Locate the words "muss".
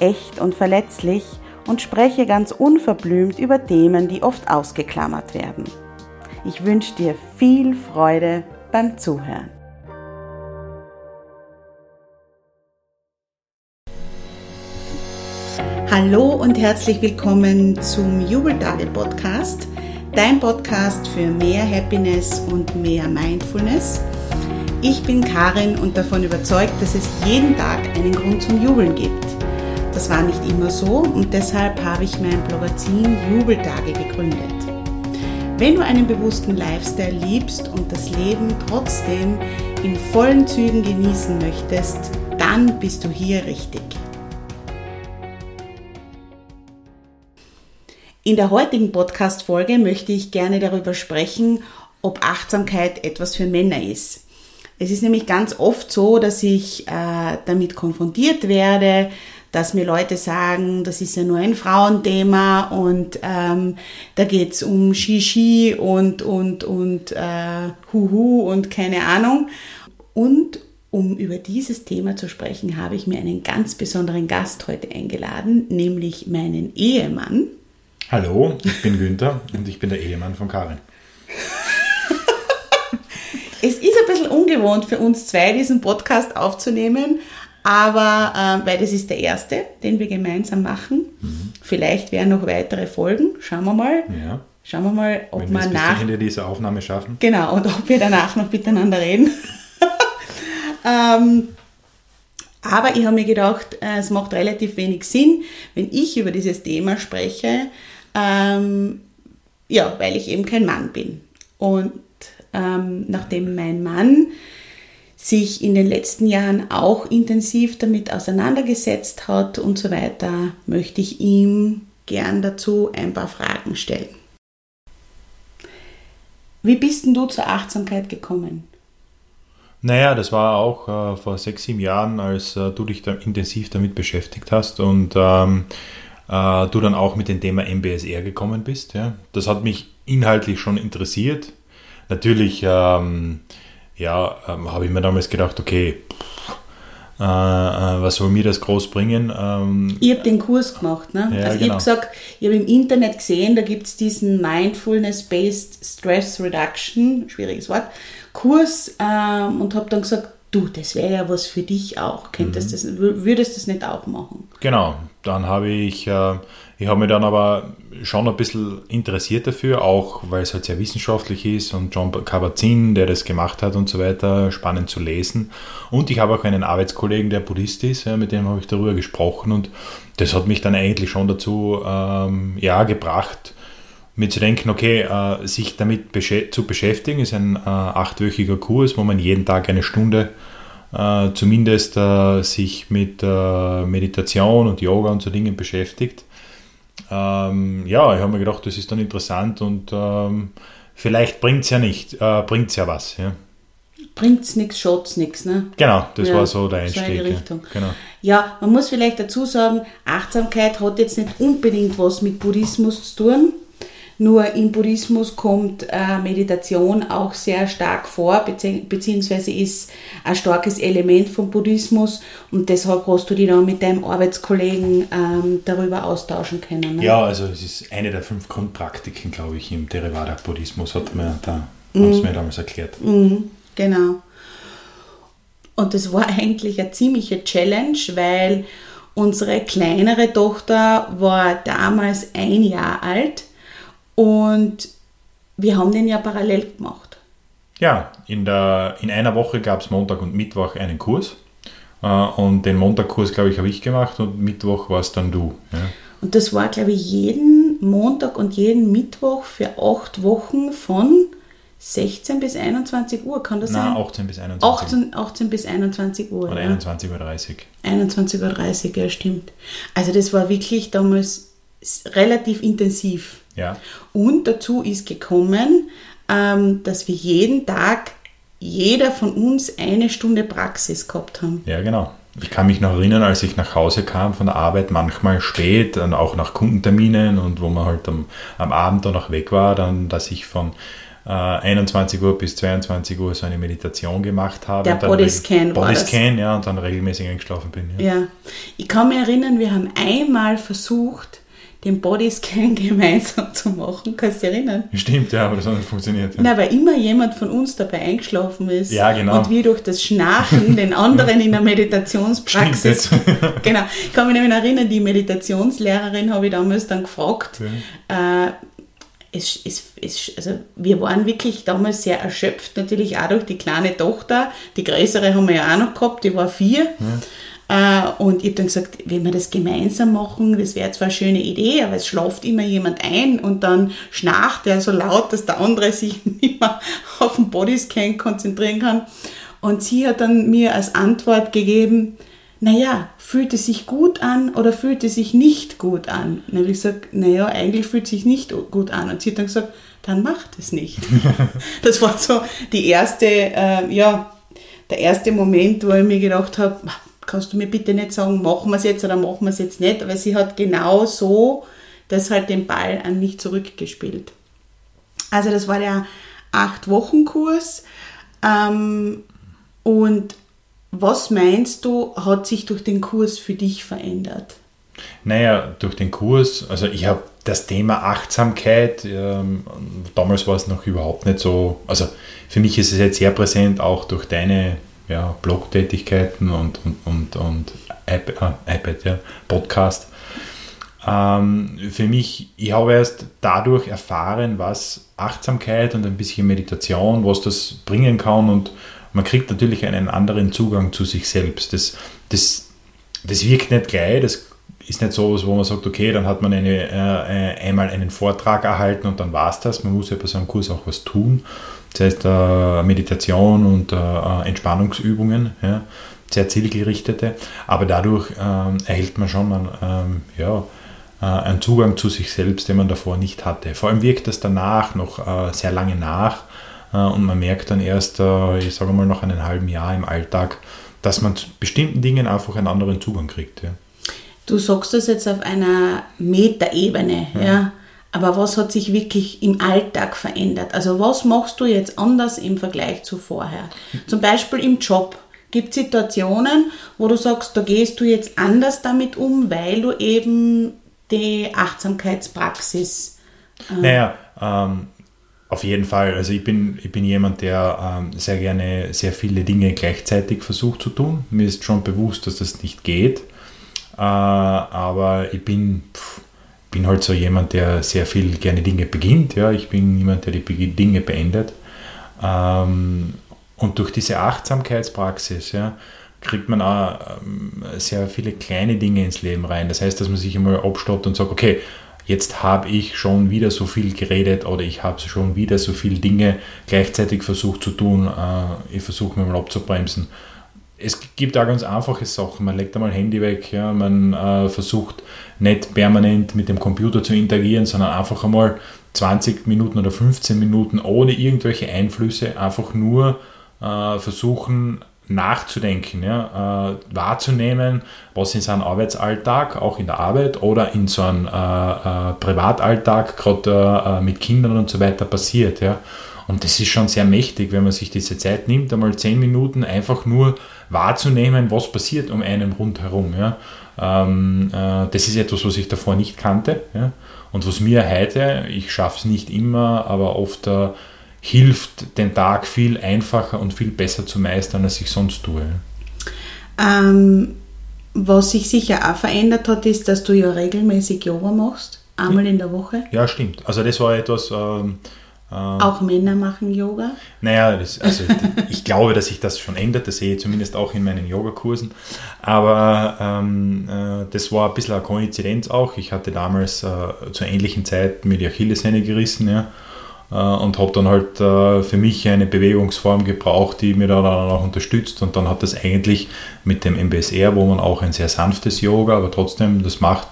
208.72-208.88, 409.94-410.10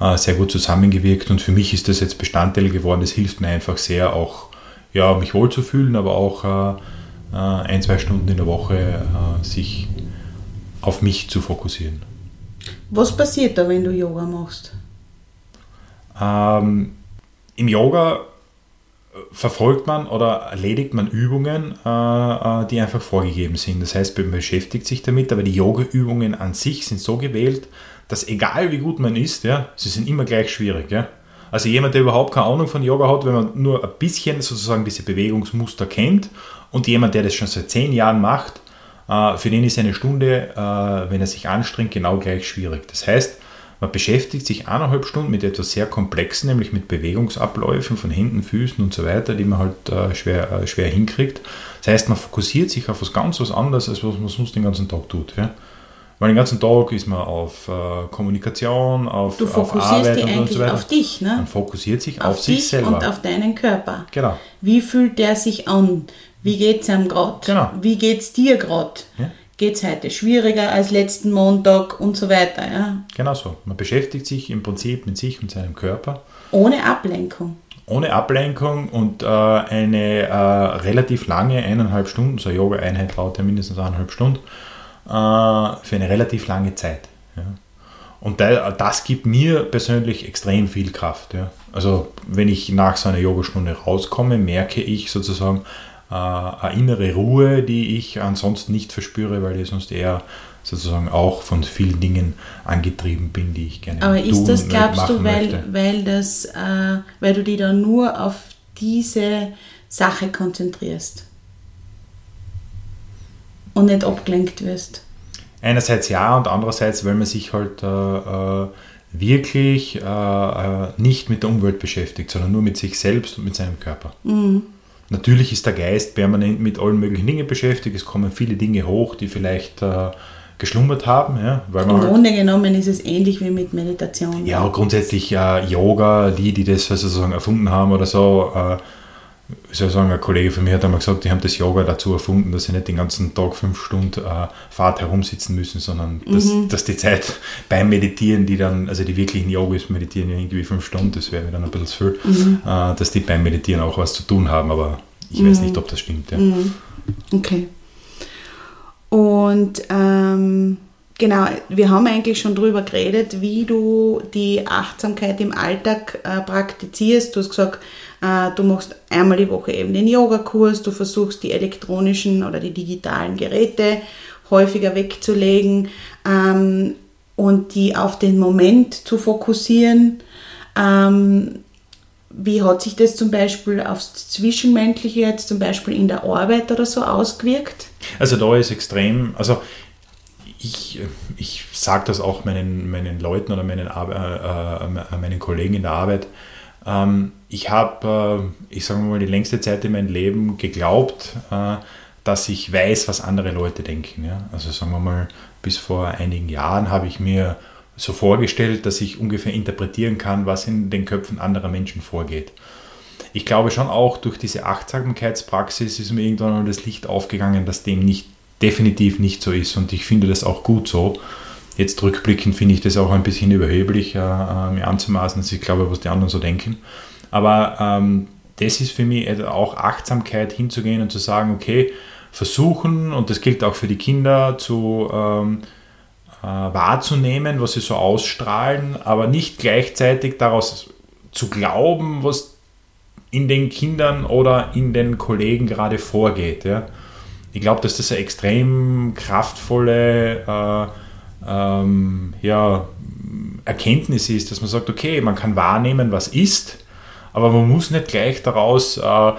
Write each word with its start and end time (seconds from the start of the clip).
äh, 0.00 0.16
sehr 0.16 0.34
gut 0.34 0.50
zusammengewirkt. 0.50 1.30
Und 1.30 1.40
für 1.40 1.52
mich 1.52 1.72
ist 1.72 1.88
das 1.88 2.00
jetzt 2.00 2.18
Bestandteil 2.18 2.70
geworden. 2.70 3.00
Das 3.00 3.12
hilft 3.12 3.40
mir 3.40 3.48
einfach 3.48 3.78
sehr, 3.78 4.14
auch 4.14 4.47
ja, 4.92 5.14
mich 5.14 5.34
wohlzufühlen, 5.34 5.96
aber 5.96 6.14
auch 6.14 6.44
äh, 6.44 6.78
äh, 7.32 7.36
ein, 7.36 7.82
zwei 7.82 7.98
Stunden 7.98 8.28
in 8.28 8.36
der 8.36 8.46
Woche 8.46 8.76
äh, 8.76 9.44
sich 9.44 9.88
auf 10.80 11.02
mich 11.02 11.28
zu 11.28 11.40
fokussieren. 11.40 12.02
Was 12.90 13.16
passiert 13.16 13.58
da, 13.58 13.68
wenn 13.68 13.84
du 13.84 13.90
Yoga 13.90 14.22
machst? 14.22 14.72
Ähm, 16.20 16.92
Im 17.56 17.68
Yoga 17.68 18.20
verfolgt 19.32 19.86
man 19.86 20.06
oder 20.06 20.48
erledigt 20.50 20.94
man 20.94 21.08
Übungen, 21.08 21.72
äh, 21.84 22.66
die 22.66 22.80
einfach 22.80 23.02
vorgegeben 23.02 23.56
sind. 23.56 23.82
Das 23.82 23.94
heißt, 23.94 24.16
man 24.18 24.30
beschäftigt 24.30 24.86
sich 24.86 25.02
damit, 25.02 25.32
aber 25.32 25.42
die 25.42 25.54
Yoga-Übungen 25.54 26.34
an 26.34 26.54
sich 26.54 26.86
sind 26.86 27.00
so 27.00 27.16
gewählt, 27.16 27.68
dass 28.08 28.26
egal 28.26 28.72
wie 28.72 28.78
gut 28.78 28.98
man 28.98 29.16
ist, 29.16 29.44
ja, 29.44 29.68
sie 29.76 29.88
sind 29.88 30.08
immer 30.08 30.24
gleich 30.24 30.52
schwierig. 30.52 30.90
Ja. 30.90 31.08
Also 31.50 31.68
jemand, 31.68 31.94
der 31.94 32.02
überhaupt 32.02 32.34
keine 32.34 32.46
Ahnung 32.46 32.68
von 32.68 32.82
Yoga 32.82 33.08
hat, 33.08 33.24
wenn 33.24 33.34
man 33.34 33.50
nur 33.54 33.82
ein 33.82 33.90
bisschen 33.98 34.40
sozusagen 34.40 34.84
diese 34.84 35.02
Bewegungsmuster 35.02 35.86
kennt 35.86 36.30
und 36.70 36.86
jemand, 36.86 37.14
der 37.14 37.22
das 37.22 37.34
schon 37.34 37.48
seit 37.48 37.70
zehn 37.70 37.92
Jahren 37.92 38.20
macht, 38.20 38.60
äh, 39.08 39.36
für 39.36 39.50
den 39.50 39.64
ist 39.64 39.78
eine 39.78 39.94
Stunde, 39.94 40.50
äh, 40.54 41.10
wenn 41.10 41.20
er 41.20 41.26
sich 41.26 41.48
anstrengt, 41.48 41.90
genau 41.90 42.18
gleich 42.18 42.48
schwierig. 42.48 42.86
Das 42.88 43.06
heißt, 43.06 43.40
man 43.80 43.92
beschäftigt 43.92 44.44
sich 44.44 44.66
eineinhalb 44.66 45.06
Stunden 45.06 45.30
mit 45.30 45.44
etwas 45.44 45.70
sehr 45.70 45.86
Komplexen, 45.86 46.48
nämlich 46.48 46.72
mit 46.72 46.88
Bewegungsabläufen 46.88 47.96
von 47.96 48.10
Händen, 48.10 48.42
Füßen 48.42 48.82
und 48.82 48.92
so 48.92 49.04
weiter, 49.04 49.34
die 49.34 49.44
man 49.44 49.60
halt 49.60 49.88
äh, 49.88 50.14
schwer, 50.14 50.66
schwer 50.66 50.88
hinkriegt. 50.88 51.40
Das 51.78 51.92
heißt, 51.92 52.08
man 52.08 52.18
fokussiert 52.18 52.70
sich 52.70 52.88
auf 52.88 53.00
was 53.00 53.12
ganz 53.12 53.40
was 53.40 53.52
anderes, 53.52 53.88
als 53.88 54.02
was 54.02 54.18
man 54.18 54.28
sonst 54.28 54.56
den 54.56 54.64
ganzen 54.64 54.88
Tag 54.88 55.08
tut. 55.08 55.34
Ja? 55.36 55.54
Weil 56.18 56.30
den 56.30 56.36
ganzen 56.36 56.58
Tag 56.58 56.90
ist 56.92 57.06
man 57.06 57.20
auf 57.20 57.68
äh, 57.68 58.08
Kommunikation, 58.10 59.08
auf, 59.08 59.36
du 59.36 59.46
auf 59.46 59.74
Arbeit 59.74 60.16
dich 60.16 60.24
und, 60.24 60.38
und 60.38 60.50
so 60.50 60.58
weiter. 60.58 60.74
auf 60.74 60.86
dich, 60.86 61.20
ne? 61.20 61.34
Man 61.36 61.46
fokussiert 61.46 62.02
sich 62.02 62.20
auf, 62.20 62.30
auf 62.30 62.40
sich 62.40 62.68
selber. 62.68 62.88
und 62.88 63.06
auf 63.06 63.22
deinen 63.22 63.54
Körper. 63.54 64.06
Genau. 64.10 64.36
Wie 64.60 64.80
fühlt 64.80 65.18
der 65.18 65.36
sich 65.36 65.68
an? 65.68 66.06
Wie 66.42 66.56
geht 66.56 66.82
es 66.82 66.90
einem 66.90 67.08
gerade? 67.08 67.38
Genau. 67.46 67.70
Wie 67.80 67.96
geht 67.96 68.20
es 68.20 68.32
dir 68.32 68.56
gerade? 68.56 69.00
Ja? 69.18 69.30
Geht 69.56 69.74
es 69.74 69.84
heute 69.84 70.10
schwieriger 70.10 70.70
als 70.72 70.90
letzten 70.90 71.32
Montag 71.32 72.00
und 72.00 72.16
so 72.16 72.28
weiter? 72.28 72.62
Ja? 72.70 72.98
Genau 73.16 73.34
so. 73.34 73.56
Man 73.64 73.76
beschäftigt 73.76 74.26
sich 74.26 74.50
im 74.50 74.62
Prinzip 74.62 75.06
mit 75.06 75.18
sich 75.18 75.42
und 75.42 75.50
seinem 75.50 75.74
Körper. 75.74 76.22
Ohne 76.50 76.84
Ablenkung. 76.84 77.56
Ohne 77.86 78.12
Ablenkung 78.12 78.88
und 78.88 79.22
äh, 79.22 79.26
eine 79.26 80.28
äh, 80.28 80.34
relativ 80.34 81.26
lange, 81.26 81.58
eineinhalb 81.58 82.08
Stunden, 82.08 82.38
so 82.38 82.50
eine 82.50 82.58
Yoga-Einheit 82.58 83.16
dauert 83.16 83.38
ja 83.38 83.44
mindestens 83.44 83.78
eineinhalb 83.78 84.12
Stunden, 84.12 84.40
für 85.08 85.96
eine 85.96 86.08
relativ 86.08 86.46
lange 86.48 86.74
Zeit. 86.74 87.08
Ja. 87.36 87.44
Und 88.20 88.40
das 88.40 89.04
gibt 89.04 89.26
mir 89.26 89.62
persönlich 89.62 90.26
extrem 90.26 90.68
viel 90.68 90.90
Kraft. 90.90 91.34
Ja. 91.34 91.50
Also 91.72 92.12
wenn 92.26 92.48
ich 92.48 92.70
nach 92.70 92.96
so 92.96 93.08
einer 93.08 93.18
Yogastunde 93.18 93.72
rauskomme, 93.72 94.38
merke 94.38 94.82
ich 94.82 95.10
sozusagen 95.10 95.62
äh, 96.10 96.14
eine 96.14 96.72
innere 96.74 97.14
Ruhe, 97.14 97.62
die 97.62 97.96
ich 97.96 98.20
ansonsten 98.20 98.72
nicht 98.72 98.92
verspüre, 98.92 99.42
weil 99.42 99.60
ich 99.60 99.68
sonst 99.68 99.92
eher 99.92 100.22
sozusagen 100.64 101.08
auch 101.08 101.42
von 101.42 101.62
vielen 101.62 102.00
Dingen 102.00 102.34
angetrieben 102.64 103.30
bin, 103.30 103.54
die 103.54 103.68
ich 103.68 103.80
gerne 103.80 104.02
Aber 104.02 104.20
ist 104.20 104.44
das, 104.44 104.68
glaubst 104.68 105.08
du, 105.08 105.22
weil, 105.22 105.64
weil, 105.70 106.04
das, 106.04 106.44
äh, 106.46 106.98
weil 107.20 107.34
du 107.34 107.44
dich 107.44 107.58
da 107.58 107.72
nur 107.72 108.20
auf 108.20 108.34
diese 108.78 109.52
Sache 109.88 110.28
konzentrierst? 110.28 111.27
Und 113.78 113.86
nicht 113.86 114.04
abgelenkt 114.04 114.64
wirst. 114.64 115.02
Einerseits 115.62 116.08
ja 116.08 116.36
und 116.36 116.46
andererseits, 116.46 117.04
weil 117.04 117.14
man 117.14 117.26
sich 117.26 117.52
halt 117.52 117.82
äh, 117.82 117.86
äh 117.86 118.68
wirklich 119.12 119.96
äh, 119.96 120.04
äh, 120.04 120.88
nicht 120.98 121.30
mit 121.30 121.42
der 121.42 121.50
Umwelt 121.50 121.78
beschäftigt, 121.78 122.30
sondern 122.30 122.52
nur 122.52 122.62
mit 122.62 122.76
sich 122.76 122.98
selbst 122.98 123.38
und 123.38 123.44
mit 123.44 123.54
seinem 123.54 123.80
Körper. 123.80 124.12
Mhm. 124.22 124.62
Natürlich 125.10 125.52
ist 125.52 125.64
der 125.64 125.72
Geist 125.72 126.14
permanent 126.14 126.60
mit 126.60 126.78
allen 126.78 127.00
möglichen 127.00 127.26
Dingen 127.26 127.46
beschäftigt. 127.46 127.96
Es 127.96 128.04
kommen 128.04 128.30
viele 128.30 128.56
Dinge 128.56 128.86
hoch, 128.86 129.14
die 129.14 129.28
vielleicht 129.28 129.80
äh, 129.80 130.10
geschlummert 130.58 131.06
haben. 131.06 131.38
Ja, 131.38 131.62
weil 131.68 131.84
Im 131.84 131.92
halt 131.92 132.08
Grunde 132.08 132.32
genommen 132.32 132.74
ist 132.74 132.88
es 132.88 133.02
ähnlich 133.04 133.40
wie 133.40 133.50
mit 133.50 133.72
Meditation. 133.72 134.44
Ja, 134.44 134.68
grundsätzlich 134.68 135.32
äh, 135.32 135.64
Yoga, 135.64 136.30
die, 136.30 136.52
die 136.52 136.64
das 136.64 136.86
sozusagen 136.86 137.32
erfunden 137.32 137.70
haben 137.70 137.92
oder 137.92 138.04
so, 138.04 138.52
äh, 138.54 138.76
wie 139.48 139.74
soll 139.74 139.88
ich 139.88 139.94
sagen, 139.94 140.10
ein 140.10 140.20
Kollege 140.20 140.50
von 140.50 140.64
mir 140.64 140.74
hat 140.74 140.84
einmal 140.84 141.00
gesagt, 141.00 141.24
die 141.24 141.30
haben 141.30 141.40
das 141.40 141.56
Yoga 141.56 141.82
dazu 141.82 142.12
erfunden, 142.12 142.52
dass 142.52 142.64
sie 142.64 142.72
nicht 142.72 142.88
den 142.88 142.96
ganzen 142.96 143.34
Tag 143.34 143.56
fünf 143.56 143.82
Stunden 143.82 144.20
äh, 144.20 144.48
Fahrt 144.70 145.00
herumsitzen 145.00 145.54
müssen, 145.54 145.80
sondern 145.80 146.20
dass, 146.26 146.44
mhm. 146.44 146.68
dass, 146.68 146.84
die 146.84 146.96
Zeit 146.96 147.38
beim 147.68 147.88
Meditieren, 147.88 148.44
die 148.44 148.58
dann, 148.58 148.88
also 148.88 149.04
die 149.04 149.16
wirklichen 149.16 149.48
Yogis 149.48 149.88
meditieren 149.88 150.30
ja 150.30 150.36
irgendwie 150.36 150.64
fünf 150.64 150.84
Stunden, 150.84 151.12
das 151.12 151.32
wäre 151.32 151.50
dann 151.50 151.64
ein 151.64 151.70
bisschen 151.70 151.86
zu 151.86 151.96
viel, 151.96 152.18
mhm. 152.24 152.60
äh, 152.64 152.94
dass 152.94 153.10
die 153.10 153.20
beim 153.20 153.42
Meditieren 153.42 153.82
auch 153.82 153.96
was 153.96 154.12
zu 154.12 154.22
tun 154.22 154.50
haben, 154.50 154.70
aber 154.70 155.00
ich 155.30 155.40
mhm. 155.40 155.50
weiß 155.50 155.60
nicht, 155.60 155.76
ob 155.78 155.88
das 155.88 156.00
stimmt. 156.00 156.30
Ja. 156.30 156.38
Mhm. 156.38 156.74
Okay. 157.32 157.68
Und 159.08 159.82
ähm, 159.88 160.76
genau, 161.18 161.46
wir 161.68 161.90
haben 161.90 162.06
eigentlich 162.06 162.40
schon 162.40 162.54
darüber 162.54 162.82
geredet, 162.82 163.40
wie 163.40 163.64
du 163.64 164.22
die 164.32 164.66
Achtsamkeit 164.66 165.40
im 165.40 165.52
Alltag 165.52 166.20
äh, 166.22 166.40
praktizierst. 166.40 167.34
Du 167.34 167.40
hast 167.40 167.50
gesagt, 167.50 167.80
äh, 168.22 168.50
du 168.54 168.62
machst 168.62 168.94
einmal 169.10 169.36
die 169.36 169.50
Woche 169.50 169.72
eben 169.72 169.92
den 169.92 170.08
Yogakurs, 170.08 170.82
du 170.82 170.92
versuchst 170.92 171.42
die 171.42 171.52
elektronischen 171.52 172.44
oder 172.44 172.60
die 172.60 172.72
digitalen 172.72 173.36
Geräte 173.36 173.98
häufiger 174.50 174.94
wegzulegen 174.94 175.88
ähm, 176.26 176.94
und 177.36 177.74
die 177.74 177.96
auf 177.96 178.18
den 178.18 178.38
Moment 178.38 178.94
zu 178.94 179.18
fokussieren. 179.18 180.22
Ähm, 180.76 181.60
wie 182.30 182.62
hat 182.62 182.82
sich 182.82 182.94
das 182.94 183.16
zum 183.16 183.30
Beispiel 183.30 183.80
aufs 183.80 184.28
Zwischenmenschliche 184.30 185.20
jetzt 185.20 185.48
zum 185.48 185.58
Beispiel 185.58 185.94
in 185.94 186.08
der 186.08 186.24
Arbeit 186.24 186.70
oder 186.70 186.86
so 186.86 187.02
ausgewirkt? 187.02 187.86
Also 188.18 188.36
da 188.36 188.56
ist 188.56 188.70
extrem, 188.70 189.34
also 189.36 189.60
ich, 190.58 191.00
ich 191.36 191.64
sage 191.72 192.04
das 192.06 192.20
auch 192.20 192.44
meinen, 192.44 192.90
meinen 192.90 193.20
Leuten 193.20 193.52
oder 193.52 193.62
meinen, 193.62 193.86
äh, 193.86 195.14
äh, 195.14 195.16
meinen 195.20 195.38
Kollegen 195.38 195.74
in 195.74 195.82
der 195.82 195.92
Arbeit, 195.92 196.26
ähm, 196.86 197.32
ich 197.48 197.70
habe, 197.70 198.52
äh, 198.70 198.74
ich 198.74 198.84
sage 198.84 199.00
mal, 199.00 199.18
die 199.18 199.26
längste 199.26 199.60
Zeit 199.60 199.84
in 199.84 199.92
meinem 199.92 200.08
Leben 200.08 200.58
geglaubt, 200.58 201.36
äh, 201.50 201.76
dass 202.24 202.48
ich 202.48 202.72
weiß, 202.72 203.08
was 203.08 203.20
andere 203.20 203.52
Leute 203.52 203.82
denken. 203.82 204.24
Ja? 204.24 204.48
Also 204.52 204.70
sagen 204.70 204.92
wir 204.92 204.98
mal, 204.98 205.28
bis 205.62 205.76
vor 205.76 206.08
einigen 206.08 206.48
Jahren 206.48 206.90
habe 206.90 207.06
ich 207.06 207.20
mir 207.20 207.56
so 207.96 208.12
vorgestellt, 208.12 208.86
dass 208.86 209.00
ich 209.00 209.18
ungefähr 209.18 209.52
interpretieren 209.52 210.18
kann, 210.18 210.46
was 210.46 210.66
in 210.66 210.90
den 210.90 211.04
Köpfen 211.04 211.40
anderer 211.40 211.68
Menschen 211.68 212.00
vorgeht. 212.02 212.52
Ich 213.32 213.44
glaube 213.44 213.70
schon 213.70 213.88
auch 213.88 214.16
durch 214.18 214.38
diese 214.38 214.64
Achtsamkeitspraxis 214.64 215.98
ist 215.98 216.12
mir 216.12 216.22
irgendwann 216.22 216.52
mal 216.52 216.64
das 216.64 216.86
Licht 216.86 217.06
aufgegangen, 217.06 217.66
dass 217.66 217.82
dem 217.82 218.00
nicht 218.00 218.26
definitiv 218.62 219.18
nicht 219.18 219.42
so 219.42 219.52
ist 219.52 219.76
und 219.76 219.92
ich 219.92 220.04
finde 220.04 220.26
das 220.26 220.44
auch 220.44 220.62
gut 220.62 220.88
so. 220.88 221.18
Jetzt 221.76 222.02
rückblickend 222.02 222.56
finde 222.56 222.74
ich 222.74 222.80
das 222.80 222.96
auch 222.96 223.12
ein 223.12 223.22
bisschen 223.22 223.52
überheblich, 223.52 224.14
äh, 224.14 224.18
äh, 224.18 224.70
mir 224.72 224.88
anzumaßen, 224.88 225.40
dass 225.40 225.52
ich 225.52 225.60
glaube, 225.60 225.90
was 225.90 226.00
die 226.00 226.08
anderen 226.08 226.28
so 226.28 226.40
denken. 226.40 226.78
Aber 227.30 227.76
ähm, 227.78 228.26
das 228.56 228.80
ist 228.80 228.90
für 228.90 229.04
mich 229.04 229.44
auch 229.44 229.76
Achtsamkeit 229.76 230.52
hinzugehen 230.52 231.00
und 231.00 231.12
zu 231.12 231.18
sagen, 231.18 231.54
okay, 231.54 231.92
versuchen, 232.32 233.12
und 233.12 233.30
das 233.30 233.40
gilt 233.40 233.62
auch 233.62 233.74
für 233.74 233.86
die 233.86 233.96
Kinder, 233.96 234.58
zu 234.58 235.08
ähm, 235.12 235.60
äh, 236.42 236.46
wahrzunehmen, 236.46 237.60
was 237.60 237.72
sie 237.72 237.80
so 237.80 237.94
ausstrahlen, 237.94 238.96
aber 239.02 239.26
nicht 239.28 239.58
gleichzeitig 239.58 240.38
daraus 240.38 240.90
zu 241.32 241.48
glauben, 241.48 242.24
was 242.24 242.56
in 243.30 243.48
den 243.48 243.68
Kindern 243.68 244.24
oder 244.24 244.70
in 244.74 244.92
den 244.92 245.18
Kollegen 245.18 245.66
gerade 245.66 245.98
vorgeht. 245.98 246.64
Ja. 246.64 246.86
Ich 247.58 247.62
glaube, 247.62 247.80
dass 247.80 247.96
das 247.96 248.12
eine 248.12 248.20
extrem 248.20 249.14
kraftvolle 249.16 250.44
äh, 250.46 250.86
ähm, 251.44 252.32
ja, 252.40 252.86
Erkenntnis 253.64 254.30
ist, 254.30 254.52
dass 254.52 254.60
man 254.60 254.70
sagt, 254.70 254.88
okay, 254.88 255.20
man 255.20 255.34
kann 255.34 255.56
wahrnehmen, 255.56 256.12
was 256.12 256.28
ist, 256.28 256.78
aber 257.32 257.50
man 257.50 257.68
muss 257.68 257.90
nicht 257.90 258.06
gleich 258.06 258.44
daraus 258.44 258.98
äh, 258.98 259.32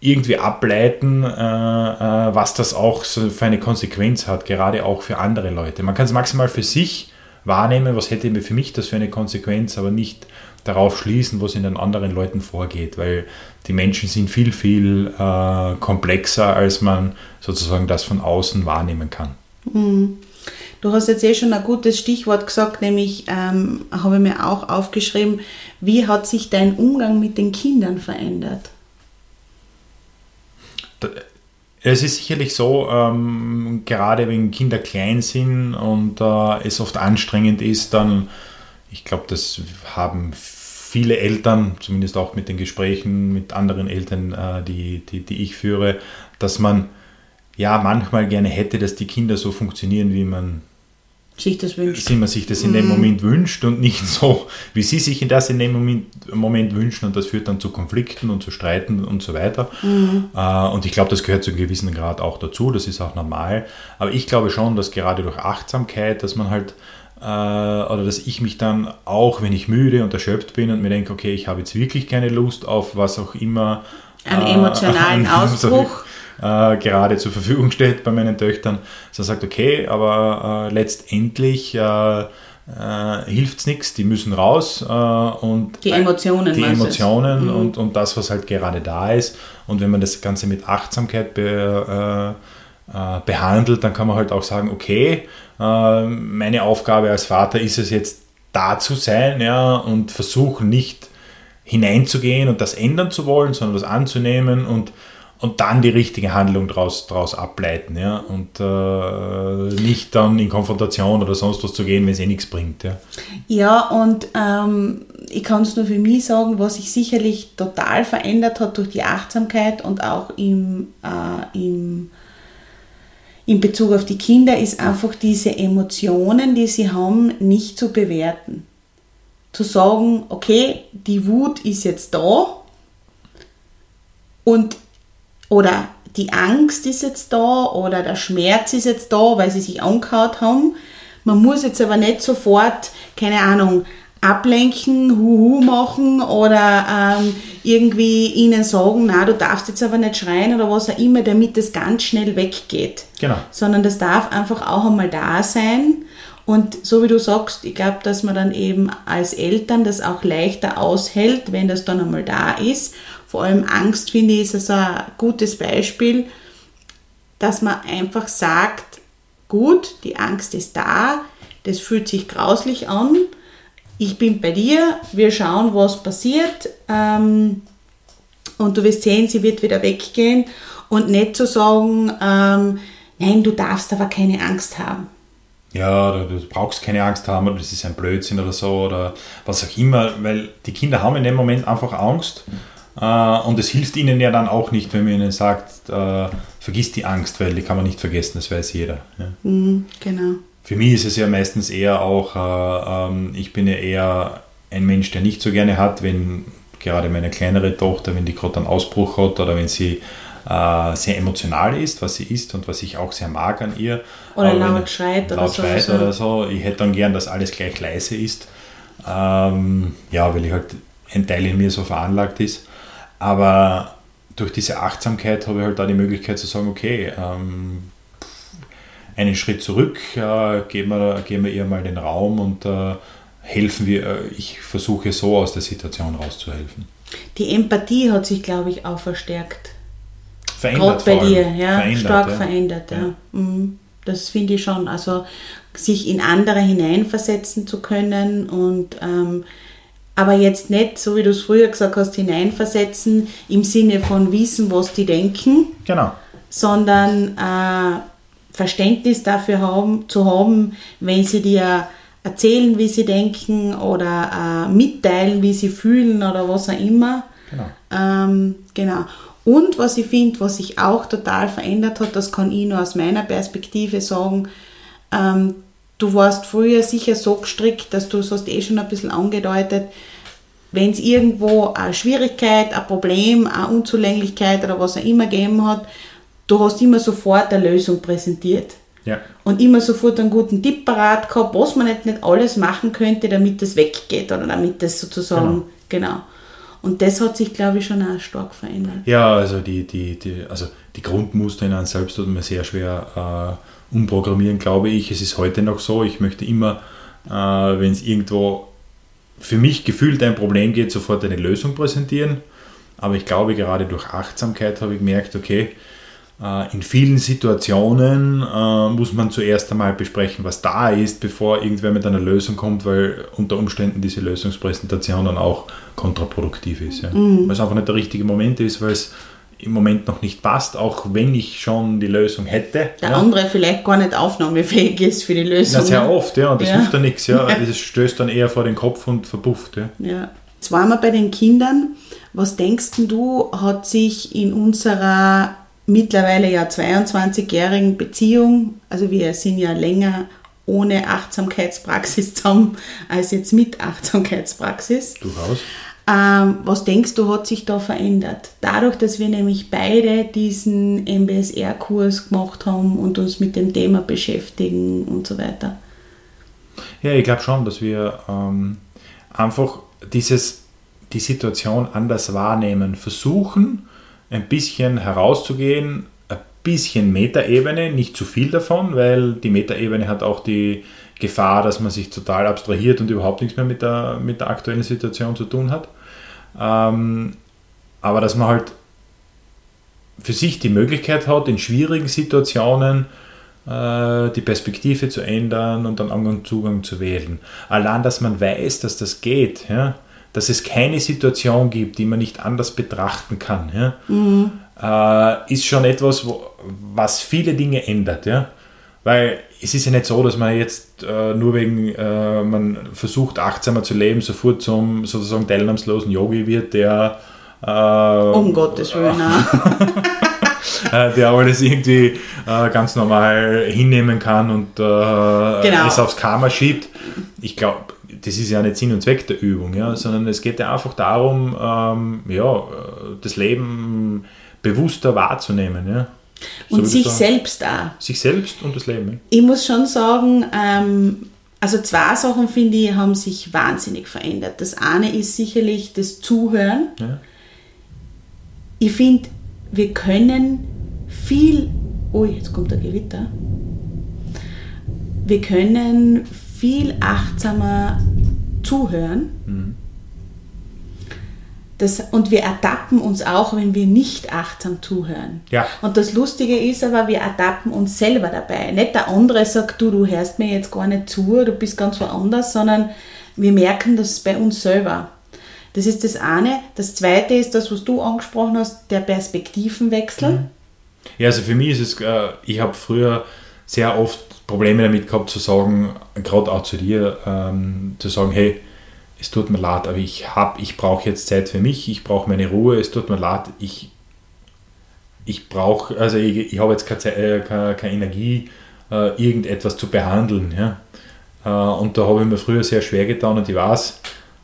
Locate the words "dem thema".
363.56-364.02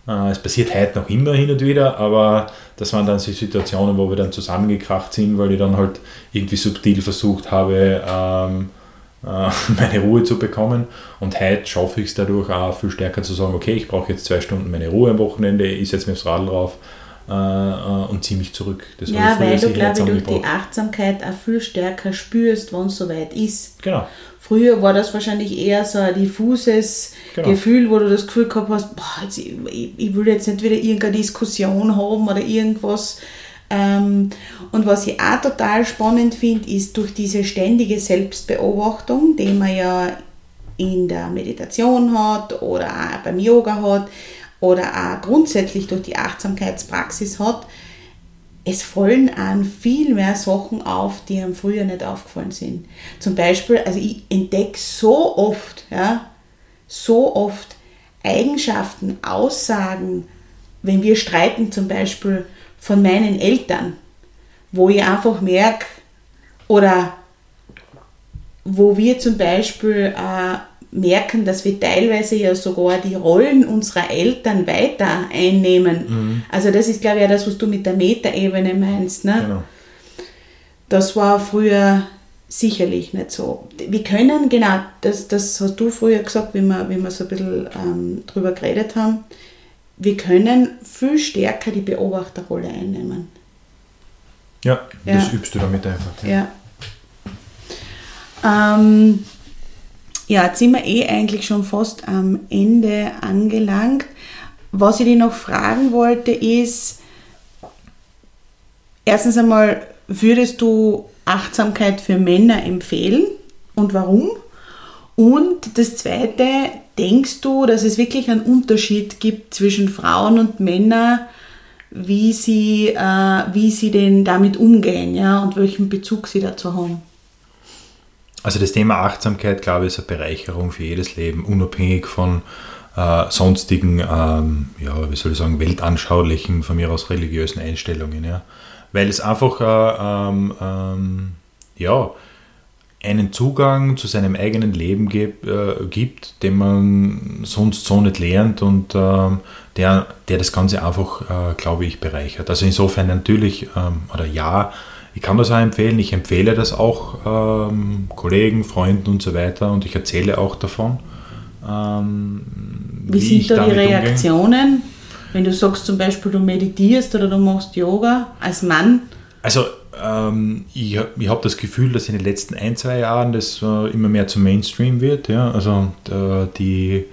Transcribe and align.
äh, 0.09 0.31
es 0.31 0.39
passiert 0.41 0.75
heute 0.75 0.99
noch 0.99 1.09
immer 1.09 1.35
hin 1.35 1.51
und 1.51 1.61
wieder, 1.61 1.99
aber 1.99 2.47
das 2.77 2.93
waren 2.93 3.07
dann 3.07 3.19
so 3.19 3.31
Situationen, 3.31 3.97
wo 3.97 4.09
wir 4.09 4.17
dann 4.17 4.33
zusammengekracht 4.33 5.13
sind, 5.13 5.39
weil 5.39 5.53
ich 5.53 5.59
dann 5.59 5.77
halt 5.77 6.01
irgendwie 6.33 6.57
subtil 6.57 7.03
versucht 7.03 7.51
habe, 7.53 8.03
ähm, 8.09 8.71
äh, 8.71 8.82
meine 9.23 10.01
Ruhe 10.01 10.25
zu 10.25 10.39
bekommen. 10.39 10.87
Und 11.21 11.41
heute 11.41 11.67
schaffe 11.67 12.01
ich 12.01 12.09
es 12.09 12.15
dadurch 12.15 12.51
auch 12.51 12.79
viel 12.79 12.91
stärker 12.91 13.23
zu 13.23 13.35
sagen, 13.35 13.55
okay, 13.55 13.75
ich 13.75 13.89
brauche 13.89 14.13
jetzt 14.13 14.25
zwei 14.25 14.41
Stunden 14.41 14.71
meine 14.71 14.89
Ruhe 14.89 15.11
am 15.11 15.19
Wochenende, 15.19 15.67
ich 15.67 15.91
setze 15.91 16.07
mir 16.09 16.15
aufs 16.15 16.27
Radl 16.27 16.47
drauf 16.47 16.77
äh, 17.29 17.33
äh, 17.33 18.11
und 18.11 18.25
ziehe 18.25 18.39
mich 18.39 18.53
zurück. 18.53 18.85
Das 18.99 19.11
ja, 19.11 19.37
weil 19.39 19.59
du, 19.59 19.71
glaube 19.71 19.99
ich, 19.99 20.05
durch 20.05 20.25
die 20.25 20.45
Achtsamkeit 20.45 21.23
auch 21.23 21.35
viel 21.45 21.61
stärker 21.61 22.13
spürst, 22.13 22.73
wann 22.73 22.89
es 22.89 22.97
soweit 22.97 23.33
ist. 23.33 23.81
Genau. 23.83 24.07
Früher 24.41 24.83
war 24.83 24.93
das 24.93 25.15
wahrscheinlich 25.15 25.57
eher 25.57 25.85
so 25.85 25.99
ein 25.99 26.15
diffuses 26.15 27.13
genau. 27.37 27.51
Gefühl, 27.51 27.89
wo 27.89 28.01
du 28.01 28.11
das 28.11 28.27
Gefühl 28.27 28.49
gehabt 28.49 28.71
hast, 28.71 28.97
boah, 28.97 29.23
jetzt, 29.23 29.39
ich, 29.39 29.93
ich 29.97 30.15
will 30.17 30.27
jetzt 30.27 30.49
nicht 30.49 30.63
wieder 30.65 30.75
irgendeine 30.75 31.17
Diskussion 31.17 31.97
haben 31.97 32.27
oder 32.27 32.41
irgendwas 32.41 33.21
und 33.73 34.87
was 34.87 35.07
ich 35.07 35.19
auch 35.21 35.41
total 35.41 35.87
spannend 35.87 36.35
finde, 36.35 36.69
ist 36.69 36.97
durch 36.97 37.15
diese 37.15 37.43
ständige 37.43 37.99
Selbstbeobachtung, 37.99 39.37
die 39.37 39.53
man 39.53 39.75
ja 39.75 40.17
in 40.77 41.09
der 41.09 41.29
Meditation 41.29 42.17
hat 42.19 42.61
oder 42.61 42.89
auch 42.89 43.25
beim 43.25 43.39
Yoga 43.39 43.81
hat 43.81 44.09
oder 44.61 44.85
auch 44.85 45.23
grundsätzlich 45.23 45.87
durch 45.87 46.03
die 46.03 46.17
Achtsamkeitspraxis 46.17 47.39
hat, 47.39 47.67
es 48.65 48.83
fallen 48.83 49.31
an 49.31 49.65
viel 49.65 50.15
mehr 50.15 50.37
Sachen 50.37 50.83
auf, 50.83 51.25
die 51.25 51.41
einem 51.41 51.55
früher 51.55 51.85
nicht 51.85 52.05
aufgefallen 52.05 52.53
sind. 52.53 52.87
Zum 53.19 53.35
Beispiel, 53.35 53.79
also 53.79 53.99
ich 53.99 54.23
entdecke 54.29 54.79
so 54.79 55.37
oft, 55.37 55.85
ja, 55.91 56.31
so 56.87 57.35
oft 57.35 57.77
Eigenschaften, 58.23 59.19
Aussagen, 59.23 60.29
wenn 60.83 61.03
wir 61.03 61.17
streiten 61.17 61.73
zum 61.73 61.89
Beispiel, 61.89 62.47
von 62.83 63.01
meinen 63.01 63.39
Eltern, 63.39 63.93
wo 64.73 64.89
ich 64.89 65.01
einfach 65.01 65.41
merke, 65.41 65.87
oder 66.67 67.15
wo 68.65 68.97
wir 68.97 69.21
zum 69.21 69.39
Beispiel 69.39 70.13
äh, 70.17 70.57
merken, 70.91 71.45
dass 71.45 71.65
wir 71.65 71.79
teilweise 71.79 72.35
ja 72.35 72.57
sogar 72.57 72.99
die 72.99 73.15
Rollen 73.15 73.65
unserer 73.65 74.11
Eltern 74.11 74.67
weiter 74.67 75.29
einnehmen. 75.33 76.07
Mhm. 76.09 76.43
Also 76.51 76.73
das 76.73 76.89
ist, 76.89 77.01
glaube 77.01 77.19
ich, 77.19 77.23
ja 77.23 77.29
das, 77.29 77.47
was 77.47 77.57
du 77.57 77.69
mit 77.69 77.87
der 77.87 77.95
Metaebene 77.95 78.75
meinst. 78.75 79.25
Ne? 79.25 79.45
Genau. 79.47 79.63
Das 80.89 81.15
war 81.15 81.39
früher 81.39 82.09
sicherlich 82.49 83.15
nicht 83.15 83.31
so. 83.31 83.69
Wir 83.79 84.03
können, 84.03 84.49
genau, 84.49 84.81
das, 85.03 85.29
das 85.29 85.61
hast 85.61 85.77
du 85.77 85.89
früher 85.91 86.19
gesagt, 86.19 86.53
wie 86.55 86.63
wir, 86.63 86.89
wie 86.91 87.01
wir 87.01 87.11
so 87.13 87.25
ein 87.25 87.29
bisschen 87.29 87.69
ähm, 87.81 88.25
drüber 88.27 88.51
geredet 88.53 88.97
haben, 88.97 89.25
wir 89.97 90.17
können 90.17 90.71
viel 90.83 91.19
stärker 91.19 91.71
die 91.71 91.81
Beobachterrolle 91.81 92.69
einnehmen. 92.69 93.29
Ja, 94.65 94.81
ja. 95.05 95.15
das 95.15 95.33
übst 95.33 95.55
du 95.55 95.59
damit 95.59 95.87
einfach. 95.87 96.23
Ja. 96.23 96.49
Ja. 98.45 98.77
Ähm, 98.77 99.25
ja, 100.27 100.47
jetzt 100.47 100.59
sind 100.59 100.73
wir 100.73 100.85
eh 100.85 101.07
eigentlich 101.09 101.47
schon 101.47 101.65
fast 101.65 102.09
am 102.09 102.41
Ende 102.49 103.13
angelangt. 103.21 104.07
Was 104.71 105.01
ich 105.01 105.07
dich 105.07 105.19
noch 105.19 105.33
fragen 105.35 105.93
wollte, 105.93 106.31
ist, 106.31 107.01
erstens 109.05 109.37
einmal, 109.37 109.87
würdest 110.09 110.61
du 110.61 111.11
Achtsamkeit 111.25 112.01
für 112.01 112.19
Männer 112.19 112.65
empfehlen 112.65 113.27
und 113.75 113.95
warum? 113.95 114.31
Und 115.15 115.79
das 115.79 115.97
Zweite, 115.97 116.45
denkst 116.99 117.41
du, 117.41 117.67
dass 117.67 117.83
es 117.83 117.99
wirklich 117.99 118.31
einen 118.31 118.43
Unterschied 118.43 119.21
gibt 119.21 119.55
zwischen 119.55 119.89
Frauen 119.89 120.39
und 120.39 120.61
Männern, 120.61 121.21
wie 121.91 122.33
sie, 122.33 122.89
äh, 122.89 123.43
wie 123.53 123.71
sie 123.71 123.91
denn 123.91 124.25
damit 124.25 124.57
umgehen 124.57 125.15
ja, 125.15 125.43
und 125.43 125.57
welchen 125.57 125.89
Bezug 125.89 126.27
sie 126.27 126.41
dazu 126.41 126.75
haben? 126.75 127.03
Also 128.43 128.59
das 128.59 128.73
Thema 128.73 128.97
Achtsamkeit, 129.03 129.63
glaube 129.63 129.87
ich, 129.87 129.93
ist 129.93 129.99
eine 129.99 130.19
Bereicherung 130.19 130.73
für 130.73 130.83
jedes 130.83 131.17
Leben, 131.17 131.45
unabhängig 131.45 132.07
von 132.07 132.43
äh, 132.97 133.25
sonstigen, 133.31 134.01
ähm, 134.01 134.71
ja, 134.81 135.11
wie 135.11 135.17
soll 135.17 135.33
ich 135.33 135.39
sagen, 135.39 135.61
weltanschaulichen, 135.61 136.63
von 136.63 136.77
mir 136.77 136.91
aus 136.91 137.11
religiösen 137.11 137.61
Einstellungen. 137.61 138.25
Ja. 138.25 138.43
Weil 138.93 139.09
es 139.09 139.21
einfach, 139.21 139.61
äh, 139.61 140.31
ähm, 140.31 140.55
ähm, 140.61 141.33
ja, 141.77 142.11
einen 143.03 143.33
Zugang 143.33 143.97
zu 143.97 144.07
seinem 144.07 144.37
eigenen 144.37 144.75
Leben 144.75 145.09
gibt, 145.09 145.47
äh, 145.47 145.75
gibt 145.91 146.43
den 146.43 146.57
man 146.57 147.41
sonst 147.43 147.85
so 147.85 148.01
nicht 148.01 148.19
lernt 148.19 148.63
und 148.63 148.95
äh, 148.95 149.29
der, 149.77 150.07
der 150.29 150.39
das 150.39 150.53
Ganze 150.53 150.85
einfach, 150.85 151.23
äh, 151.23 151.55
glaube 151.57 151.85
ich, 151.85 152.01
bereichert. 152.01 152.49
Also 152.49 152.65
insofern 152.65 153.09
natürlich, 153.09 153.69
ähm, 153.77 154.03
oder 154.13 154.25
ja, 154.25 154.73
ich 155.15 155.23
kann 155.23 155.37
das 155.37 155.51
auch 155.51 155.59
empfehlen, 155.59 155.99
ich 155.99 156.13
empfehle 156.13 156.55
das 156.55 156.73
auch 156.73 157.71
ähm, 157.71 158.09
Kollegen, 158.15 158.65
Freunden 158.65 159.11
und 159.11 159.23
so 159.23 159.35
weiter 159.35 159.73
und 159.73 159.85
ich 159.85 159.95
erzähle 159.95 160.39
auch 160.39 160.55
davon. 160.55 160.99
Ähm, 161.69 162.43
wie, 163.07 163.15
wie 163.15 163.21
sind 163.21 163.51
da 163.51 163.65
die 163.65 163.73
Reaktionen, 163.73 164.75
umgehe. 164.75 164.89
wenn 165.33 165.45
du 165.45 165.53
sagst 165.53 165.87
zum 165.87 165.99
Beispiel, 165.99 166.33
du 166.33 166.39
meditierst 166.39 167.15
oder 167.15 167.29
du 167.29 167.39
machst 167.39 167.75
Yoga 167.77 168.29
als 168.41 168.63
Mann? 168.63 169.03
Also 169.43 169.65
ähm, 170.01 170.65
ich, 170.75 170.99
ich 171.19 171.29
habe 171.29 171.41
das 171.43 171.57
Gefühl, 171.57 171.93
dass 171.93 172.09
in 172.09 172.17
den 172.17 172.25
letzten 172.25 172.55
ein, 172.55 172.77
zwei 172.77 172.99
Jahren 172.99 173.33
das 173.33 173.63
äh, 173.63 173.91
immer 173.91 174.09
mehr 174.09 174.27
zum 174.27 174.43
Mainstream 174.43 175.01
wird. 175.01 175.29
Ja? 175.29 175.51
Also 175.51 175.93
äh, 176.11 176.47
die 176.59 177.05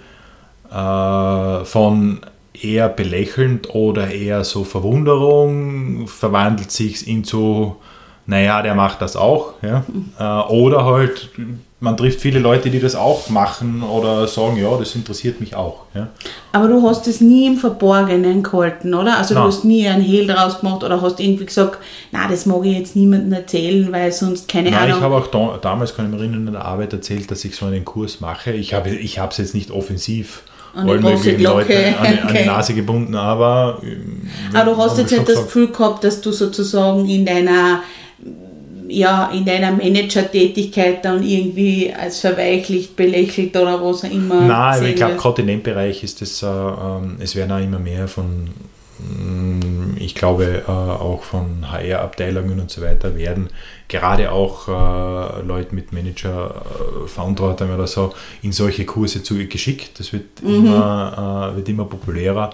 äh, 0.72 1.66
von 1.66 2.22
eher 2.54 2.90
belächelnd 2.90 3.74
oder 3.74 4.12
eher 4.12 4.44
so 4.44 4.64
Verwunderung 4.64 6.08
verwandelt 6.08 6.72
sich 6.72 7.08
in 7.08 7.24
so, 7.24 7.78
naja, 8.26 8.62
der 8.62 8.76
macht 8.76 9.02
das 9.02 9.16
auch. 9.16 9.54
Ja? 9.62 9.84
Mhm. 9.88 10.10
Äh, 10.20 10.42
oder 10.52 10.86
halt 10.86 11.30
man 11.82 11.96
trifft 11.96 12.20
viele 12.20 12.40
Leute, 12.40 12.70
die 12.70 12.80
das 12.80 12.96
auch 12.96 13.30
machen 13.30 13.84
oder 13.84 14.28
sagen, 14.28 14.58
ja, 14.58 14.76
das 14.78 14.96
interessiert 14.96 15.40
mich 15.40 15.56
auch. 15.56 15.86
Ja. 15.94 16.10
Aber 16.52 16.68
du 16.68 16.86
hast 16.86 17.08
es 17.08 17.22
nie 17.22 17.48
im 17.48 17.58
Verborgenen 17.58 18.44
gehalten, 18.44 18.94
oder? 18.94 19.18
Also 19.18 19.34
Nein. 19.34 19.44
du 19.44 19.50
hast 19.50 19.64
nie 19.64 19.88
einen 19.88 20.04
Hehl 20.04 20.28
draus 20.28 20.60
gemacht 20.60 20.84
oder 20.84 21.02
hast 21.02 21.22
irgendwie 21.22 21.46
gesagt, 21.46 21.78
na, 22.12 22.28
das 22.28 22.46
mag 22.46 22.66
ich 22.66 22.78
jetzt 22.78 22.96
niemandem 22.98 23.32
erzählen, 23.32 23.90
weil 23.94 24.12
sonst 24.12 24.50
keine 24.50 24.72
Nein, 24.72 24.84
Ahnung. 24.84 24.98
ich 24.98 25.04
habe 25.04 25.16
auch 25.16 25.28
da, 25.28 25.58
damals, 25.62 25.96
kann 25.96 26.14
ich 26.14 26.20
erinnern, 26.20 26.48
in 26.48 26.54
der 26.54 26.66
Arbeit 26.66 26.92
erzählt, 26.92 27.32
dass 27.32 27.46
ich 27.46 27.56
so 27.56 27.66
einen 27.66 27.86
Kurs 27.86 28.20
mache. 28.20 28.52
Ich 28.52 28.74
habe 28.74 28.90
ich 28.90 29.18
es 29.18 29.38
jetzt 29.38 29.56
nicht 29.56 29.72
offensiv 29.72 30.44
allen 30.76 31.02
möglichen 31.02 31.42
Leuten 31.42 31.96
an, 31.96 32.20
an, 32.28 32.36
die 32.36 32.46
Nase 32.46 32.74
gebunden, 32.74 33.16
aber... 33.16 33.82
Aber 34.54 34.72
du 34.72 34.78
hast 34.78 34.98
jetzt 34.98 35.12
nicht 35.12 35.28
das 35.28 35.44
Gefühl 35.44 35.70
gehabt, 35.70 36.04
dass 36.04 36.22
du 36.22 36.32
sozusagen 36.32 37.08
in 37.08 37.26
deiner 37.26 37.82
ja, 38.90 39.32
in 39.32 39.46
deiner 39.46 39.72
Manager-Tätigkeit 39.72 41.06
dann 41.06 41.24
irgendwie 41.24 41.94
als 41.94 42.20
verweichlicht, 42.20 42.96
belächelt 42.96 43.56
oder 43.56 43.82
was 43.84 44.04
auch 44.04 44.12
immer. 44.12 44.42
Nein, 44.42 44.86
ich 44.86 44.96
glaube, 44.96 45.16
gerade 45.16 45.42
in 45.42 45.48
dem 45.48 45.64
Bereich 45.64 46.04
ist 46.04 46.22
es, 46.22 46.44
äh, 46.44 46.48
äh, 46.48 46.72
es 47.20 47.36
werden 47.36 47.52
auch 47.52 47.64
immer 47.64 47.80
mehr 47.80 48.08
von, 48.08 48.50
mm, 48.98 49.98
ich 49.98 50.16
glaube, 50.16 50.64
äh, 50.68 50.72
auch 50.72 51.24
von 51.24 51.72
HR-Abteilungen 51.72 52.60
und 52.60 52.72
so 52.72 52.82
weiter 52.82 53.16
werden 53.16 53.50
gerade 53.88 54.32
auch 54.32 54.68
äh, 54.68 55.42
Leute 55.46 55.74
mit 55.76 55.94
Manager-Verantwortung 55.94 57.74
oder 57.74 57.88
so 57.88 58.14
in 58.42 58.52
solche 58.52 58.86
Kurse 58.86 59.24
zu, 59.24 59.36
geschickt. 59.48 60.00
Das 60.00 60.14
wird, 60.14 60.42
mhm. 60.42 60.66
immer, 60.66 61.52
äh, 61.54 61.58
wird 61.58 61.70
immer 61.70 61.86
populärer. 61.86 62.52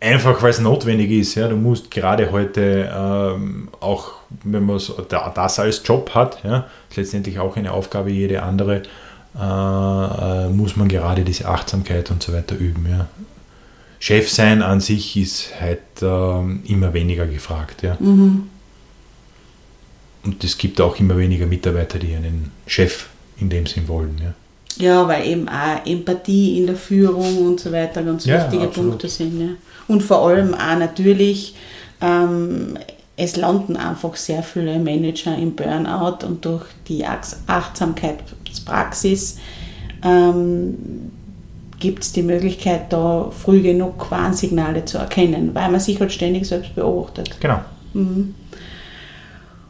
Einfach 0.00 0.40
weil 0.42 0.50
es 0.50 0.60
notwendig 0.60 1.10
ist. 1.10 1.34
Ja. 1.34 1.48
Du 1.48 1.56
musst 1.56 1.90
gerade 1.90 2.30
heute 2.30 2.88
ähm, 2.94 3.68
auch, 3.80 4.12
wenn 4.44 4.64
man 4.64 4.78
so, 4.78 4.94
das 4.94 5.58
als 5.58 5.82
Job 5.84 6.14
hat, 6.14 6.42
ja, 6.44 6.66
ist 6.88 6.96
letztendlich 6.96 7.38
auch 7.38 7.56
eine 7.56 7.72
Aufgabe, 7.72 8.10
jede 8.10 8.42
andere, 8.42 8.82
äh, 9.36 9.40
äh, 9.40 10.48
muss 10.50 10.76
man 10.76 10.88
gerade 10.88 11.24
diese 11.24 11.48
Achtsamkeit 11.48 12.10
und 12.10 12.22
so 12.22 12.32
weiter 12.32 12.56
üben. 12.56 12.86
Ja. 12.88 13.08
Chef 13.98 14.30
sein 14.30 14.62
an 14.62 14.80
sich 14.80 15.16
ist 15.16 15.60
halt 15.60 15.80
äh, 16.00 16.72
immer 16.72 16.94
weniger 16.94 17.26
gefragt. 17.26 17.82
Ja. 17.82 17.96
Mhm. 17.98 18.48
Und 20.24 20.44
es 20.44 20.58
gibt 20.58 20.80
auch 20.80 20.98
immer 21.00 21.16
weniger 21.16 21.46
Mitarbeiter, 21.46 21.98
die 21.98 22.14
einen 22.14 22.52
Chef 22.66 23.06
in 23.38 23.48
dem 23.50 23.66
Sinn 23.66 23.88
wollen. 23.88 24.20
Ja. 24.22 24.34
Ja, 24.78 25.06
weil 25.08 25.26
eben 25.26 25.48
auch 25.48 25.84
Empathie 25.84 26.58
in 26.58 26.66
der 26.66 26.76
Führung 26.76 27.46
und 27.46 27.60
so 27.60 27.72
weiter 27.72 28.02
ganz 28.02 28.24
ja, 28.24 28.42
wichtige 28.42 28.64
absolut. 28.64 28.90
Punkte 28.90 29.08
sind. 29.08 29.40
Ja. 29.40 29.48
Und 29.88 30.02
vor 30.02 30.28
allem 30.28 30.54
auch 30.54 30.78
natürlich, 30.78 31.54
ähm, 32.00 32.78
es 33.16 33.36
landen 33.36 33.76
einfach 33.76 34.16
sehr 34.16 34.42
viele 34.42 34.78
Manager 34.78 35.36
im 35.36 35.56
Burnout 35.56 36.24
und 36.24 36.44
durch 36.44 36.64
die 36.86 37.04
Achtsamkeitspraxis 37.04 39.38
ähm, 40.04 41.10
gibt 41.80 42.04
es 42.04 42.12
die 42.12 42.22
Möglichkeit, 42.22 42.92
da 42.92 43.30
früh 43.30 43.62
genug 43.62 44.10
Warnsignale 44.10 44.84
zu 44.84 44.98
erkennen, 44.98 45.54
weil 45.54 45.70
man 45.70 45.80
sich 45.80 45.98
halt 46.00 46.12
ständig 46.12 46.46
selbst 46.46 46.74
beobachtet. 46.74 47.40
Genau. 47.40 47.60
Mhm. 47.94 48.34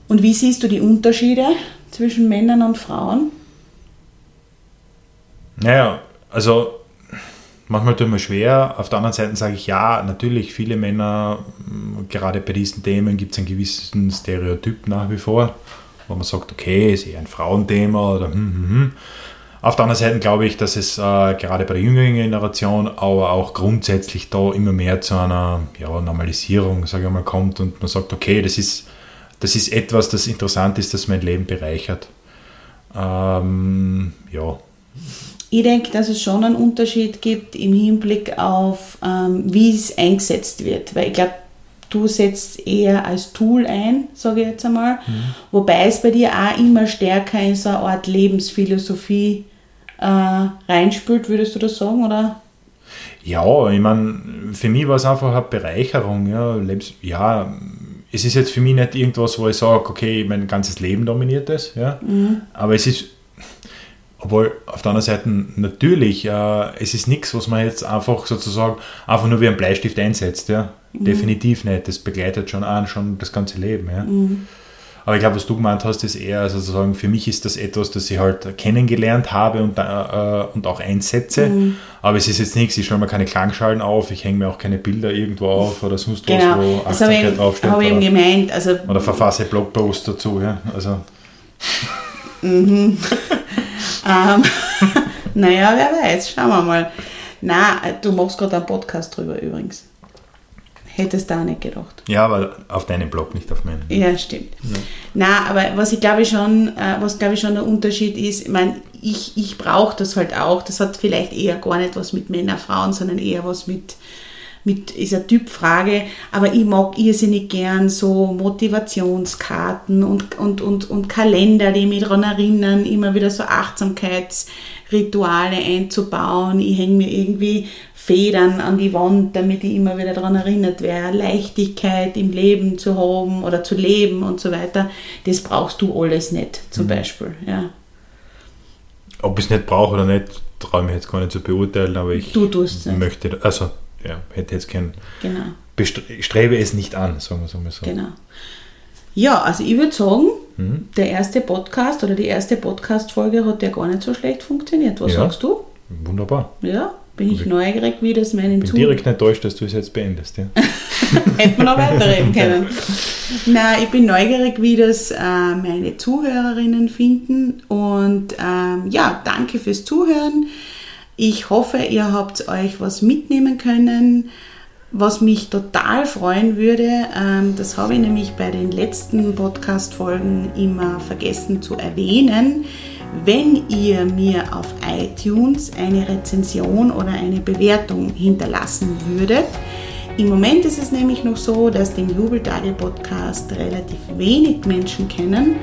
Und 0.09 0.23
wie 0.23 0.35
siehst 0.35 0.63
du 0.63 0.69
die 0.69 0.81
Unterschiede 0.81 1.47
zwischen 1.91 2.29
Männern 2.29 2.63
und 2.63 2.79
Frauen? 2.79 3.31
Naja, 5.61 6.01
also 6.31 6.81
manchmal 7.69 7.97
tut 7.97 8.09
mir 8.09 8.19
schwer. 8.19 8.75
Auf 8.79 8.89
der 8.89 8.99
anderen 8.99 9.13
Seite 9.13 9.37
sage 9.37 9.55
ich 9.55 9.67
ja, 9.67 10.03
natürlich, 10.03 10.53
viele 10.55 10.77
Männer, 10.77 11.41
gerade 12.09 12.41
bei 12.41 12.53
diesen 12.53 12.83
Themen 12.83 13.17
gibt 13.17 13.33
es 13.33 13.39
einen 13.39 13.47
gewissen 13.47 14.11
Stereotyp 14.11 14.89
nach 14.89 15.11
wie 15.11 15.19
vor, 15.19 15.55
wo 16.07 16.15
man 16.15 16.25
sagt, 16.25 16.53
okay, 16.53 16.93
ist 16.93 17.07
eher 17.07 17.19
ein 17.19 17.27
Frauenthema 17.27 18.15
oder 18.15 18.27
hm, 18.27 18.35
hm, 18.35 18.69
hm. 18.69 18.93
Auf 19.61 19.75
der 19.75 19.87
anderen 19.87 19.99
Seite 19.99 20.21
glaube 20.21 20.47
ich, 20.47 20.57
dass 20.57 20.77
es 20.77 20.99
äh, 20.99 21.01
gerade 21.01 21.65
bei 21.65 21.75
der 21.75 21.83
jüngeren 21.83 22.15
Generation, 22.15 22.87
aber 22.87 23.33
auch 23.33 23.55
grundsätzlich 23.55 24.31
da 24.31 24.53
immer 24.53 24.73
mehr 24.73 25.01
zu 25.01 25.17
einer 25.19 25.63
ja, 25.81 26.01
Normalisierung, 26.01 26.87
sage 26.87 27.07
ich 27.07 27.11
mal, 27.11 27.25
kommt 27.25 27.59
und 27.59 27.81
man 27.81 27.89
sagt, 27.89 28.13
okay, 28.13 28.41
das 28.41 28.57
ist, 28.57 28.87
das 29.41 29.57
ist 29.57 29.73
etwas, 29.73 30.11
das 30.11 30.29
interessant 30.29 30.79
ist, 30.79 30.95
das 30.95 31.09
mein 31.09 31.23
Leben 31.23 31.45
bereichert. 31.45 32.09
Ähm, 32.95 34.13
ja. 34.31 34.59
Ich 35.51 35.63
denke, 35.63 35.91
dass 35.91 36.09
es 36.09 36.21
schon 36.21 36.45
einen 36.45 36.57
Unterschied 36.57 37.23
gibt 37.23 37.57
im 37.57 37.73
Hinblick 37.73 38.39
auf, 38.39 38.99
ähm, 39.05 39.45
wie 39.47 39.75
es 39.75 39.97
eingesetzt 39.97 40.65
wird. 40.65 40.95
Weil 40.95 41.09
ich 41.09 41.13
glaube, 41.15 41.33
du 41.89 42.07
setzt 42.07 42.67
eher 42.67 43.07
als 43.07 43.33
Tool 43.33 43.67
ein, 43.67 44.09
sage 44.13 44.43
ich 44.43 44.47
jetzt 44.49 44.67
einmal. 44.67 44.99
Mhm. 45.07 45.35
Wobei 45.53 45.87
es 45.87 46.03
bei 46.03 46.11
dir 46.11 46.31
auch 46.33 46.59
immer 46.59 46.87
stärker 46.87 47.41
in 47.41 47.57
so 47.57 47.71
eine 47.71 47.79
Art 47.79 48.07
Lebensphilosophie 48.07 49.45
äh, 49.99 50.49
reinspült, 50.69 51.29
würdest 51.29 51.55
du 51.55 51.59
das 51.59 51.79
sagen? 51.79 52.05
Oder? 52.05 52.43
Ja, 53.25 53.71
ich 53.71 53.81
meine, 53.81 54.53
für 54.53 54.69
mich 54.69 54.87
war 54.87 54.97
es 54.97 55.07
einfach 55.07 55.33
eine 55.33 55.43
Bereicherung. 55.43 56.27
Ja, 56.29 56.57
Lebens 56.57 56.93
ja 57.01 57.51
es 58.11 58.25
ist 58.25 58.35
jetzt 58.35 58.53
für 58.53 58.61
mich 58.61 58.75
nicht 58.75 58.95
irgendwas, 58.95 59.39
wo 59.39 59.49
ich 59.49 59.57
sage, 59.57 59.89
okay, 59.89 60.25
mein 60.25 60.47
ganzes 60.47 60.81
Leben 60.81 61.05
dominiert 61.05 61.49
das. 61.49 61.75
Ja? 61.75 61.99
Mhm. 62.01 62.43
Aber 62.55 62.75
es 62.75 62.87
ist 62.87 63.05
obwohl 64.21 64.53
auf 64.67 64.83
der 64.83 64.91
anderen 64.91 65.05
Seite 65.05 65.29
natürlich, 65.57 66.25
äh, 66.25 66.75
es 66.81 66.95
ist 66.95 67.07
nichts, 67.07 67.35
was 67.35 67.47
man 67.47 67.65
jetzt 67.65 67.85
einfach 67.85 68.27
sozusagen 68.27 68.77
einfach 69.07 69.29
nur 69.29 69.41
wie 69.41 69.49
ein 69.49 69.57
Bleistift 69.57 69.99
einsetzt. 69.99 70.49
Ja? 70.49 70.73
Mhm. 70.93 71.05
Definitiv 71.05 71.65
nicht. 71.65 71.87
Das 71.87 71.99
begleitet 71.99 72.51
schon 72.51 72.65
an, 72.65 72.87
schon 72.87 73.19
das 73.19 73.33
ganze 73.33 73.59
Leben. 73.59 73.89
Ja? 73.91 74.03
Mhm. 74.03 74.49
Aber 75.05 75.17
ich 75.17 75.21
glaube, 75.21 75.37
was 75.37 75.47
du 75.47 75.57
gemeint 75.57 75.85
hast, 75.85 76.05
ist 76.05 76.17
eher 76.17 76.41
also 76.41 76.59
sozusagen, 76.59 76.95
für 76.95 77.09
mich 77.09 77.29
ist 77.29 77.47
das 77.47 77.57
etwas, 77.57 77.91
das 77.93 78.11
ich 78.11 78.19
halt 78.19 78.59
kennengelernt 78.59 79.33
habe 79.33 79.63
und, 79.63 79.79
äh, 79.79 80.45
und 80.53 80.67
auch 80.67 80.81
einsetze. 80.81 81.49
Mhm. 81.49 81.77
Aber 82.03 82.19
es 82.19 82.29
ist 82.29 82.39
jetzt 82.41 82.57
nichts, 82.57 82.77
ich 82.77 82.85
stelle 82.85 83.01
mir 83.01 83.07
keine 83.07 83.25
Klangschalen 83.25 83.81
auf, 83.81 84.11
ich 84.11 84.25
hänge 84.25 84.39
mir 84.39 84.49
auch 84.49 84.59
keine 84.59 84.77
Bilder 84.77 85.11
irgendwo 85.11 85.47
auf 85.47 85.83
oder 85.83 85.97
sonst 85.97 86.27
genau. 86.27 86.59
was, 86.59 86.59
wo 86.59 86.83
Achtsamkeit 86.87 87.39
draufsteht. 87.39 87.71
Habe 87.71 87.85
ich 87.85 87.91
eben 87.91 88.01
gemeint. 88.01 88.53
Also 88.53 88.77
oder 88.87 89.01
verfasse 89.01 89.45
Blogpost 89.47 90.09
dazu. 90.09 90.41
Ja? 90.43 90.61
Also. 90.75 90.99
Mhm. 92.43 92.99
Ähm, 94.09 94.43
naja, 95.35 95.75
wer 95.77 96.03
weiß, 96.03 96.31
schauen 96.31 96.49
wir 96.49 96.63
mal. 96.63 96.93
Na, 97.41 97.81
du 98.01 98.13
machst 98.13 98.39
gerade 98.39 98.57
einen 98.57 98.67
Podcast 98.67 99.17
drüber 99.17 99.41
übrigens. 99.41 99.85
Hättest 100.99 101.31
du 101.31 101.35
auch 101.35 101.45
nicht 101.45 101.61
gedacht. 101.61 102.03
Ja, 102.09 102.25
aber 102.25 102.57
auf 102.67 102.87
deinem 102.87 103.09
Blog, 103.09 103.33
nicht 103.33 103.53
auf 103.53 103.65
meinem. 103.65 103.83
Ja, 103.89 104.19
stimmt. 104.19 104.55
Ja. 104.65 104.79
Na, 105.15 105.47
aber 105.49 105.77
was 105.77 105.93
ich 105.93 106.01
glaube 106.01 106.25
schon, 106.25 106.77
äh, 106.77 106.97
was 106.99 107.21
glaube 107.21 107.35
ich 107.35 107.41
schon 107.41 107.55
der 107.55 107.65
Unterschied 107.65 108.17
ist, 108.17 108.43
ich 108.43 108.49
meine, 108.49 108.81
ich, 109.01 109.37
ich 109.37 109.59
brauche 109.59 109.97
das 109.97 110.17
halt 110.17 110.37
auch. 110.37 110.63
Das 110.63 110.81
hat 110.81 110.97
vielleicht 110.97 111.33
eher 111.33 111.55
gar 111.57 111.79
nicht 111.79 111.95
was 111.95 112.13
mit 112.13 112.31
Männer, 112.31 112.59
Frauen, 112.59 112.93
sondern 112.93 113.19
eher 113.19 113.45
was 113.45 113.69
mit, 113.69 113.95
mit 114.69 114.91
ist 114.91 115.15
eine 115.15 115.27
Typfrage, 115.27 116.03
aber 116.31 116.53
ich 116.53 116.67
mag 116.67 116.99
irrsinnig 116.99 117.49
gern 117.49 117.89
so 117.89 118.27
Motivationskarten 118.27 120.05
und, 120.05 120.39
und, 120.39 120.61
und, 120.61 120.91
und 120.91 121.09
Kalender, 121.09 121.73
die 121.73 121.87
mich 121.87 122.03
daran 122.03 122.23
erinnern, 122.23 122.85
immer 122.85 123.15
wieder 123.15 123.31
so 123.31 123.45
Achtsamkeitsrituale 123.45 125.57
einzubauen. 125.57 126.61
Ich 126.61 126.77
hänge 126.77 126.97
mir 126.97 127.11
irgendwie 127.11 127.69
Federn 127.95 128.61
an 128.61 128.77
die 128.77 128.93
Wand, 128.93 129.35
damit 129.35 129.65
ich 129.65 129.75
immer 129.75 129.97
wieder 129.97 130.13
daran 130.13 130.37
erinnert 130.37 130.83
werde, 130.83 131.17
Leichtigkeit 131.17 132.19
im 132.19 132.31
Leben 132.31 132.77
zu 132.79 132.95
haben 132.95 133.45
oder 133.45 133.65
zu 133.65 133.75
leben 133.75 134.23
und 134.23 134.39
so 134.39 134.53
weiter. 134.53 134.91
Das 135.25 135.41
brauchst 135.41 135.81
du 135.81 135.99
alles 136.03 136.31
nicht, 136.31 136.61
zum 136.71 136.85
mhm. 136.85 136.89
Beispiel. 136.89 137.35
Ja. 137.47 137.71
Ob 139.23 139.39
ich 139.39 139.47
es 139.47 139.51
nicht 139.51 139.65
brauche 139.65 139.95
oder 139.95 140.05
nicht, 140.05 140.27
traue 140.59 140.83
ich 140.83 140.89
mich 140.89 140.97
jetzt 140.97 141.11
gar 141.11 141.21
nicht 141.21 141.33
zu 141.33 141.41
beurteilen, 141.41 141.97
aber 141.97 142.13
ich 142.13 142.33
du 142.33 142.45
tust 142.47 142.85
möchte, 142.87 143.39
also 143.43 143.71
ja, 144.05 144.21
hätte 144.33 144.55
jetzt 144.55 144.69
kein, 144.69 144.95
genau. 145.23 145.41
strebe 146.21 146.57
es 146.57 146.73
nicht 146.75 146.95
an, 146.95 147.21
sagen 147.21 147.43
wir 147.43 147.71
so. 147.71 147.85
Genau. 147.85 148.09
Ja, 149.15 149.43
also 149.43 149.65
ich 149.65 149.77
würde 149.77 149.93
sagen, 149.93 150.27
mhm. 150.57 150.89
der 150.97 151.11
erste 151.11 151.41
Podcast 151.41 152.05
oder 152.05 152.15
die 152.15 152.27
erste 152.27 152.57
Podcast-Folge 152.57 153.45
hat 153.45 153.63
ja 153.63 153.71
gar 153.71 153.89
nicht 153.89 154.03
so 154.03 154.15
schlecht 154.15 154.43
funktioniert. 154.43 155.01
Was 155.01 155.13
ja, 155.15 155.21
sagst 155.21 155.43
du? 155.43 155.65
Wunderbar. 155.89 156.53
Ja, 156.63 156.95
bin 157.17 157.33
ich 157.33 157.45
neugierig, 157.45 157.97
wie 158.01 158.13
das 158.13 158.33
meinen 158.33 158.63
Ich 158.63 158.71
bin 158.71 158.81
direkt 158.81 159.07
enttäuscht, 159.07 159.45
dass 159.45 159.57
du 159.57 159.65
es 159.65 159.73
jetzt 159.73 159.93
beendest. 159.93 160.39
Ja. 160.39 160.45
Hätten 161.37 161.59
wir 161.59 161.65
noch 161.65 161.77
weiterreden 161.77 162.33
können. 162.35 162.69
Nein, 163.47 163.83
ich 163.83 163.89
bin 163.89 164.07
neugierig, 164.07 164.63
wie 164.63 164.77
das 164.77 165.11
äh, 165.11 165.17
meine 165.19 165.97
Zuhörerinnen 165.97 166.89
finden. 166.89 167.63
Und 167.67 168.35
ähm, 168.39 168.89
ja, 168.89 169.21
danke 169.25 169.59
fürs 169.59 169.85
Zuhören. 169.85 170.47
Ich 171.21 171.51
hoffe, 171.51 171.79
ihr 171.79 172.13
habt 172.13 172.47
euch 172.47 172.81
was 172.81 173.03
mitnehmen 173.03 173.59
können. 173.59 174.31
Was 174.93 175.21
mich 175.21 175.51
total 175.51 176.07
freuen 176.07 176.57
würde, 176.57 176.89
ähm, 177.13 177.55
das 177.57 177.77
habe 177.77 177.95
ich 177.95 177.99
nämlich 177.99 178.35
bei 178.35 178.53
den 178.53 178.71
letzten 178.71 179.35
Podcast-Folgen 179.35 180.53
immer 180.57 181.01
vergessen 181.01 181.61
zu 181.61 181.75
erwähnen, 181.75 182.67
wenn 183.25 183.69
ihr 183.69 184.05
mir 184.05 184.57
auf 184.57 184.73
iTunes 184.89 185.73
eine 185.77 186.09
Rezension 186.09 186.93
oder 186.93 187.09
eine 187.11 187.41
Bewertung 187.41 188.11
hinterlassen 188.11 188.97
würdet. 189.09 189.49
Im 190.19 190.29
Moment 190.29 190.65
ist 190.65 190.79
es 190.79 190.93
nämlich 190.93 191.25
noch 191.25 191.37
so, 191.37 191.69
dass 191.69 191.95
den 191.95 192.11
Jubeltage-Podcast 192.11 193.51
relativ 193.57 193.99
wenig 194.17 194.65
Menschen 194.67 195.09
kennen 195.09 195.57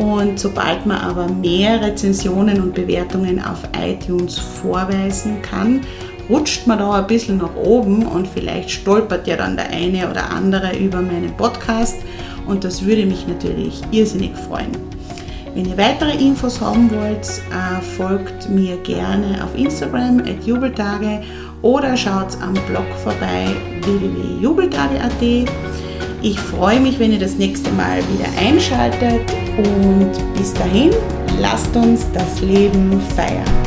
und 0.00 0.40
sobald 0.40 0.86
man 0.86 0.96
aber 0.96 1.28
mehr 1.28 1.82
Rezensionen 1.82 2.62
und 2.62 2.74
Bewertungen 2.74 3.38
auf 3.38 3.58
iTunes 3.78 4.38
vorweisen 4.38 5.42
kann, 5.42 5.82
rutscht 6.30 6.66
man 6.66 6.78
da 6.78 6.92
ein 6.92 7.06
bisschen 7.06 7.36
nach 7.36 7.54
oben 7.54 8.06
und 8.06 8.26
vielleicht 8.26 8.70
stolpert 8.70 9.26
ja 9.26 9.36
dann 9.36 9.56
der 9.56 9.68
eine 9.68 10.10
oder 10.10 10.30
andere 10.30 10.74
über 10.78 11.02
meinen 11.02 11.36
Podcast 11.36 11.98
und 12.46 12.64
das 12.64 12.82
würde 12.86 13.04
mich 13.04 13.28
natürlich 13.28 13.82
irrsinnig 13.90 14.34
freuen. 14.48 14.70
Wenn 15.54 15.66
ihr 15.66 15.76
weitere 15.76 16.16
Infos 16.16 16.62
haben 16.62 16.90
wollt, 16.90 17.26
äh, 17.50 17.82
folgt 17.82 18.48
mir 18.48 18.78
gerne 18.78 19.44
auf 19.44 19.54
Instagram 19.54 20.20
at 20.20 20.46
jubeltage 20.46 21.20
oder 21.60 21.94
schaut 21.94 22.40
am 22.40 22.54
Blog 22.68 22.86
vorbei 23.02 23.54
www.jubeltage.at. 23.82 25.50
Ich 26.22 26.38
freue 26.38 26.80
mich, 26.80 26.98
wenn 26.98 27.12
ihr 27.12 27.18
das 27.18 27.34
nächste 27.34 27.70
Mal 27.72 27.98
wieder 27.98 28.28
einschaltet 28.38 29.39
und 29.56 30.12
bis 30.36 30.54
dahin, 30.54 30.90
lasst 31.40 31.74
uns 31.76 32.06
das 32.12 32.40
Leben 32.40 33.00
feiern. 33.16 33.59